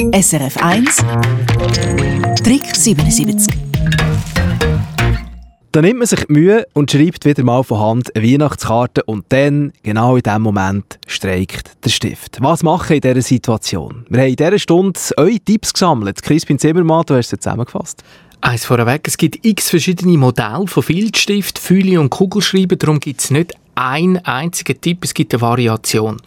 SRF 0.00 0.56
1 0.56 0.96
Trick 2.42 2.74
77 2.74 3.54
Da 5.72 5.82
nimmt 5.82 5.98
man 5.98 6.06
sich 6.06 6.24
die 6.24 6.32
Mühe 6.32 6.66
und 6.72 6.90
schreibt 6.90 7.26
wieder 7.26 7.44
mal 7.44 7.62
von 7.62 7.80
Hand 7.80 8.16
eine 8.16 8.26
Weihnachtskarte 8.26 9.02
und 9.02 9.26
dann, 9.28 9.72
genau 9.82 10.16
in 10.16 10.22
dem 10.22 10.40
Moment, 10.40 10.98
streikt 11.06 11.84
der 11.84 11.90
Stift. 11.90 12.38
Was 12.40 12.62
machen 12.62 12.96
in 12.96 13.02
dieser 13.02 13.20
Situation? 13.20 14.06
Wir 14.08 14.22
haben 14.22 14.28
in 14.28 14.36
dieser 14.36 14.58
Stunde 14.58 14.98
eure 15.18 15.38
Tipps 15.38 15.74
gesammelt. 15.74 16.22
Crispin 16.22 16.58
Zimmermann, 16.58 17.04
du 17.04 17.16
hast 17.16 17.28
sie 17.28 17.38
zusammengefasst. 17.38 18.02
Eins 18.40 18.64
vorweg, 18.64 19.06
es 19.06 19.18
gibt 19.18 19.44
x 19.44 19.68
verschiedene 19.68 20.16
Modelle 20.16 20.66
von 20.66 20.82
Filzstift, 20.82 21.58
Fülle 21.58 22.00
und 22.00 22.08
Kugelschreiber, 22.08 22.76
darum 22.76 23.00
gibt 23.00 23.20
es 23.20 23.30
nicht 23.30 23.52
einen 23.80 24.18
einzigen 24.18 24.80
Tipp, 24.80 25.04
es 25.04 25.14
gibt 25.14 25.32
eine 25.32 25.40
Variation. 25.40 26.18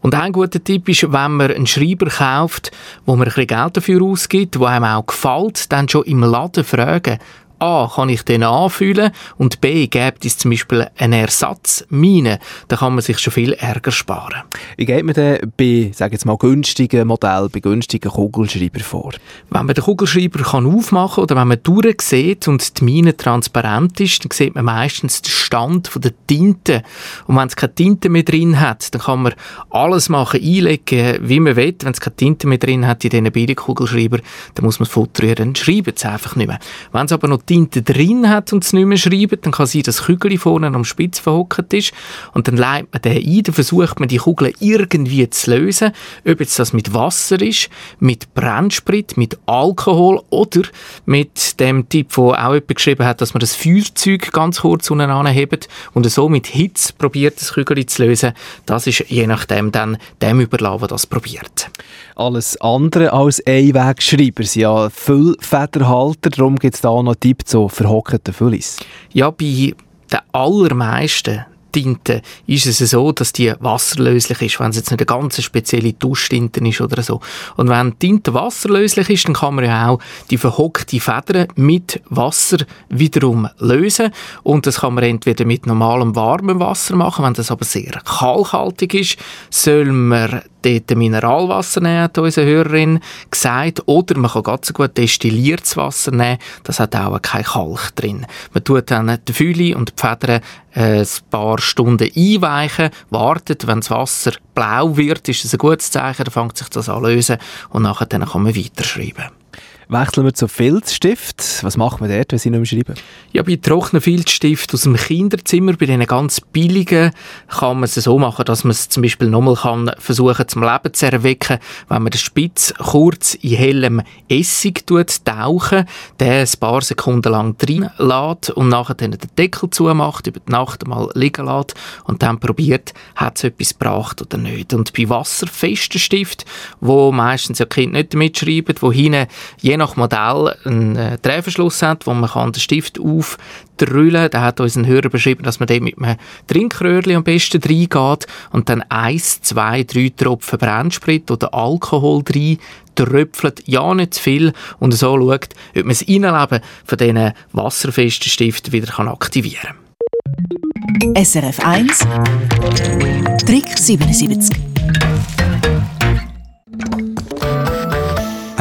Und 0.00 0.14
ein 0.14 0.32
guter 0.32 0.62
Tipp 0.62 0.88
ist, 0.88 1.02
wenn 1.02 1.32
man 1.32 1.50
einen 1.50 1.66
Schreiber 1.66 2.06
kauft, 2.06 2.72
wo 3.04 3.12
man 3.12 3.28
ein 3.28 3.34
bisschen 3.34 3.46
Geld 3.46 3.76
dafür 3.76 4.02
ausgibt, 4.02 4.58
wo 4.58 4.64
einem 4.64 4.84
auch 4.84 5.06
gefällt, 5.06 5.70
dann 5.70 5.88
schon 5.88 6.04
im 6.04 6.20
Laden 6.20 6.64
fragen, 6.64 7.18
A, 7.62 7.88
kann 7.94 8.08
ich 8.08 8.24
den 8.24 8.42
anfühlen 8.42 9.12
und 9.38 9.60
B, 9.60 9.86
gibt 9.86 10.24
es 10.24 10.36
zum 10.36 10.50
Beispiel 10.50 10.88
einen 10.98 11.12
Ersatz 11.12 11.86
Mine, 11.90 12.40
dann 12.66 12.80
kann 12.80 12.92
man 12.92 13.02
sich 13.02 13.20
schon 13.20 13.32
viel 13.32 13.52
Ärger 13.52 13.92
sparen. 13.92 14.42
Wie 14.76 14.84
geht 14.84 15.04
man 15.04 15.14
denn 15.14 15.52
bei, 15.56 15.92
sag 15.94 16.10
jetzt 16.10 16.26
mal, 16.26 16.36
günstigen 16.36 17.06
Modellen, 17.06 17.50
bei 17.50 17.60
günstigen 17.60 18.10
Kugelschreiber 18.10 18.80
vor? 18.80 19.12
Wenn 19.50 19.66
man 19.66 19.76
den 19.76 19.84
Kugelschreiber 19.84 20.42
kann 20.42 20.66
aufmachen 20.66 21.22
oder 21.22 21.36
wenn 21.36 21.46
man 21.46 21.62
durchsieht 21.62 22.48
und 22.48 22.80
die 22.80 22.84
Mine 22.84 23.16
transparent 23.16 24.00
ist, 24.00 24.24
dann 24.24 24.32
sieht 24.32 24.56
man 24.56 24.64
meistens 24.64 25.22
den 25.22 25.30
Stand 25.30 25.88
der 26.02 26.14
Tinte. 26.26 26.82
Und 27.28 27.36
wenn 27.36 27.46
es 27.46 27.54
keine 27.54 27.76
Tinte 27.76 28.08
mehr 28.08 28.24
drin 28.24 28.58
hat, 28.58 28.92
dann 28.92 29.02
kann 29.02 29.22
man 29.22 29.34
alles 29.70 30.08
machen, 30.08 30.40
einlegen, 30.42 31.18
wie 31.20 31.38
man 31.38 31.54
will. 31.54 31.76
Wenn 31.80 31.92
es 31.92 32.00
keine 32.00 32.16
Tinte 32.16 32.48
mehr 32.48 32.58
drin 32.58 32.88
hat 32.88 33.04
in 33.04 33.10
diesen 33.10 33.30
Billigkugelschreiber, 33.30 34.18
dann 34.54 34.64
muss 34.64 34.80
man 34.80 34.88
Foto 34.88 35.22
rühren, 35.22 35.54
schreibt 35.54 35.98
es 35.98 36.04
einfach 36.04 36.34
nicht 36.34 36.48
mehr. 36.48 36.58
Wenn 36.90 37.06
es 37.06 37.12
aber 37.12 37.28
noch 37.28 37.42
Tinte 37.52 37.82
drin 37.82 38.30
hat 38.30 38.50
und 38.54 38.64
es 38.64 38.72
nicht 38.72 38.86
mehr 38.86 38.96
schreibt, 38.96 39.44
dann 39.44 39.52
kann 39.52 39.66
sein, 39.66 39.82
dass 39.82 39.96
das 39.96 40.06
Kügel 40.06 40.38
vorne 40.38 40.68
am 40.68 40.86
Spitz 40.86 41.18
verhockt 41.18 41.74
ist 41.74 41.92
und 42.32 42.48
dann 42.48 42.56
leitet 42.56 42.94
man 42.94 43.02
den 43.02 43.18
ein, 43.18 43.42
dann 43.42 43.54
versucht 43.54 44.00
man 44.00 44.08
die 44.08 44.16
Kugel 44.16 44.54
irgendwie 44.58 45.28
zu 45.28 45.50
lösen, 45.50 45.92
ob 46.26 46.40
jetzt 46.40 46.58
das 46.58 46.72
mit 46.72 46.94
Wasser 46.94 47.42
ist, 47.42 47.68
mit 47.98 48.32
Brennsprit, 48.32 49.18
mit 49.18 49.38
Alkohol 49.44 50.22
oder 50.30 50.62
mit 51.04 51.60
dem 51.60 51.90
Tipp, 51.90 52.06
wo 52.12 52.32
auch 52.32 52.54
jemand 52.54 52.74
geschrieben 52.74 53.04
hat, 53.04 53.20
dass 53.20 53.34
man 53.34 53.40
das 53.40 53.54
Feuerzeug 53.54 54.32
ganz 54.32 54.62
kurz 54.62 54.90
untereinander 54.90 55.30
hebt 55.30 55.68
und 55.92 56.10
so 56.10 56.30
mit 56.30 56.46
Hitze 56.46 56.94
probiert, 56.94 57.38
das 57.38 57.52
Kügel 57.52 57.84
zu 57.84 58.02
lösen. 58.02 58.32
Das 58.64 58.86
ist 58.86 59.10
je 59.10 59.26
nachdem 59.26 59.72
dann 59.72 59.98
dem 60.22 60.40
überlassen, 60.40 60.78
der 60.78 60.88
das 60.88 61.06
probiert. 61.06 61.70
Alles 62.16 62.58
andere 62.60 63.12
als 63.12 63.44
Einwegschreiber 63.46 64.44
sind 64.44 64.62
ja 64.62 64.90
Füllfederhalter, 64.90 66.30
darum 66.30 66.56
gibt 66.56 66.76
es 66.76 66.80
da 66.80 66.88
auch 66.88 67.02
noch 67.02 67.16
Tipps 67.16 67.41
zu 67.44 67.68
verhockten 67.68 68.34
Füllis. 68.34 68.78
Ja, 69.12 69.30
bei 69.30 69.74
den 70.10 70.20
allermeisten 70.32 71.44
Tinte 71.72 72.22
ist 72.46 72.66
es 72.66 72.78
so, 72.78 73.12
dass 73.12 73.32
die 73.32 73.52
wasserlöslich 73.58 74.42
ist, 74.42 74.60
wenn 74.60 74.70
es 74.70 74.76
jetzt 74.76 74.90
nicht 74.90 75.00
eine 75.00 75.06
ganz 75.06 75.42
spezielle 75.42 75.94
Duschtinte 75.94 76.60
ist 76.66 76.80
oder 76.80 77.02
so. 77.02 77.20
Und 77.56 77.68
wenn 77.68 77.92
die 77.92 78.08
Tinte 78.08 78.34
wasserlöslich 78.34 79.08
ist, 79.08 79.26
dann 79.26 79.34
kann 79.34 79.54
man 79.54 79.64
ja 79.64 79.88
auch 79.88 79.98
die 80.30 80.36
verhockte 80.36 81.00
Feder 81.00 81.48
mit 81.56 82.00
Wasser 82.10 82.58
wiederum 82.90 83.48
lösen. 83.58 84.12
Und 84.42 84.66
das 84.66 84.80
kann 84.80 84.94
man 84.94 85.04
entweder 85.04 85.44
mit 85.46 85.66
normalem 85.66 86.14
warmem 86.14 86.60
Wasser 86.60 86.94
machen, 86.94 87.24
wenn 87.24 87.34
das 87.34 87.50
aber 87.50 87.64
sehr 87.64 88.00
kalkhaltig 88.04 88.94
ist, 88.94 89.16
soll 89.50 89.86
man 89.86 90.42
dort 90.62 90.96
Mineralwasser 90.96 91.80
nehmen, 91.80 92.02
hat 92.02 92.18
unsere 92.18 92.46
Hörerin 92.46 93.00
gesagt. 93.30 93.82
Oder 93.86 94.18
man 94.18 94.30
kann 94.30 94.42
ganz 94.42 94.72
gut 94.72 94.96
destilliertes 94.96 95.76
Wasser 95.76 96.10
nehmen, 96.10 96.38
das 96.64 96.80
hat 96.80 96.96
auch 96.96 97.20
kein 97.20 97.44
Kalk 97.44 97.94
drin. 97.96 98.26
Man 98.52 98.64
tut 98.64 98.90
dann 98.90 99.18
die 99.26 99.32
Fülle 99.32 99.76
und 99.76 99.92
die 99.96 100.00
Federn 100.00 100.40
äh, 100.74 101.00
ein 101.00 101.08
paar 101.30 101.58
Stunden 101.58 102.08
einweichen, 102.14 102.90
wartet, 103.10 103.66
wenn 103.66 103.80
das 103.80 103.90
Wasser 103.90 104.32
blau 104.54 104.96
wird, 104.96 105.28
ist 105.28 105.44
das 105.44 105.54
ein 105.54 105.58
gutes 105.58 105.90
Zeichen, 105.90 106.24
dann 106.24 106.32
fängt 106.32 106.56
sich 106.56 106.68
das 106.68 106.88
an 106.88 107.02
lösen 107.02 107.38
und 107.70 107.82
nachher 107.82 108.06
dann 108.06 108.24
kann 108.24 108.42
man 108.42 108.56
weiterschreiben. 108.56 109.41
Wechseln 109.92 110.24
wir 110.24 110.32
zu 110.32 110.48
Filzstift. 110.48 111.62
Was 111.62 111.76
machen 111.76 112.08
wir 112.08 112.16
dort, 112.16 112.32
wenn 112.32 112.38
Sie 112.38 112.48
nicht 112.48 112.70
schreiben? 112.70 112.94
Ja, 113.32 113.42
bei 113.42 113.56
trockenen 113.56 114.00
Filzstift 114.00 114.72
aus 114.72 114.82
dem 114.82 114.96
Kinderzimmer, 114.96 115.74
bei 115.74 115.84
diesen 115.84 116.06
ganz 116.06 116.40
billigen, 116.40 117.10
kann 117.48 117.76
man 117.76 117.84
es 117.84 117.94
so 117.96 118.18
machen, 118.18 118.46
dass 118.46 118.64
man 118.64 118.70
es 118.70 118.88
zum 118.88 119.02
Beispiel 119.02 119.28
nochmal 119.28 119.56
kann 119.56 119.90
versuchen 119.98 120.48
zum 120.48 120.62
Leben 120.62 120.94
zu 120.94 121.12
erwecken, 121.12 121.58
wenn 121.90 122.02
man 122.02 122.10
den 122.10 122.18
Spitz 122.18 122.72
kurz 122.78 123.34
in 123.34 123.56
hellem 123.56 124.02
Essig 124.30 124.86
tut, 124.86 125.26
tauchen, 125.26 125.84
den 126.18 126.32
ein 126.32 126.48
paar 126.58 126.80
Sekunden 126.80 127.30
lang 127.30 127.58
drin 127.58 127.90
lässt 127.98 128.48
und 128.48 128.70
nachher 128.70 128.94
dann 128.94 129.10
den 129.10 129.20
Deckel 129.36 129.68
zumacht, 129.68 130.26
über 130.26 130.40
die 130.40 130.52
Nacht 130.52 130.86
mal 130.86 131.10
liegen 131.12 131.44
lässt 131.44 131.74
und 132.04 132.22
dann 132.22 132.40
probiert, 132.40 132.94
hat 133.14 133.36
es 133.36 133.44
etwas 133.44 133.78
gebracht 133.78 134.22
oder 134.22 134.38
nicht. 134.38 134.72
Und 134.72 134.94
bei 134.94 135.06
wasserfesten 135.06 136.00
Stift, 136.00 136.46
wo 136.80 137.12
meistens 137.12 137.58
ja 137.58 137.66
Kinder 137.66 137.98
nicht 137.98 138.14
mitschreiben, 138.14 138.74
wo 138.80 138.90
hinten 138.90 139.26
je 139.60 139.81
nach 139.82 139.96
Modell 139.96 140.54
einen 140.64 140.96
äh, 140.96 141.18
Drehverschluss 141.18 141.82
hat, 141.82 142.06
wo 142.06 142.14
man 142.14 142.30
kann 142.30 142.52
den 142.52 142.60
Stift 142.60 143.00
aufdrüllen 143.00 144.22
kann. 144.22 144.30
Da 144.30 144.42
hat 144.42 144.60
uns 144.60 144.76
ein 144.76 144.86
Hörer 144.86 145.08
beschrieben, 145.08 145.42
dass 145.42 145.58
man 145.58 145.66
den 145.66 145.84
mit 145.84 145.98
einem 145.98 146.16
Trinkröhrchen 146.46 147.16
am 147.16 147.24
besten 147.24 147.60
reingeht 147.60 148.26
und 148.52 148.68
dann 148.68 148.82
eins, 148.88 149.42
zwei, 149.42 149.82
drei 149.82 150.12
Tropfen 150.16 150.58
Brennsprit 150.58 151.30
oder 151.30 151.52
Alkohol 151.52 152.22
rein 152.32 152.58
tröpfelt, 152.94 153.62
ja 153.66 153.94
nicht 153.94 154.14
zu 154.14 154.22
viel 154.22 154.52
und 154.78 154.92
so 154.92 155.16
schaut, 155.18 155.48
ob 155.70 155.76
man 155.76 155.88
das 155.88 156.02
Innenleben 156.02 156.60
von 156.84 156.98
diesen 156.98 157.32
wasserfesten 157.52 158.28
Stiften 158.28 158.72
wieder 158.72 158.98
aktivieren 158.98 159.76
kann. 161.02 161.24
SRF 161.24 161.58
1 161.60 162.06
Trick 163.46 163.78
77 163.78 164.71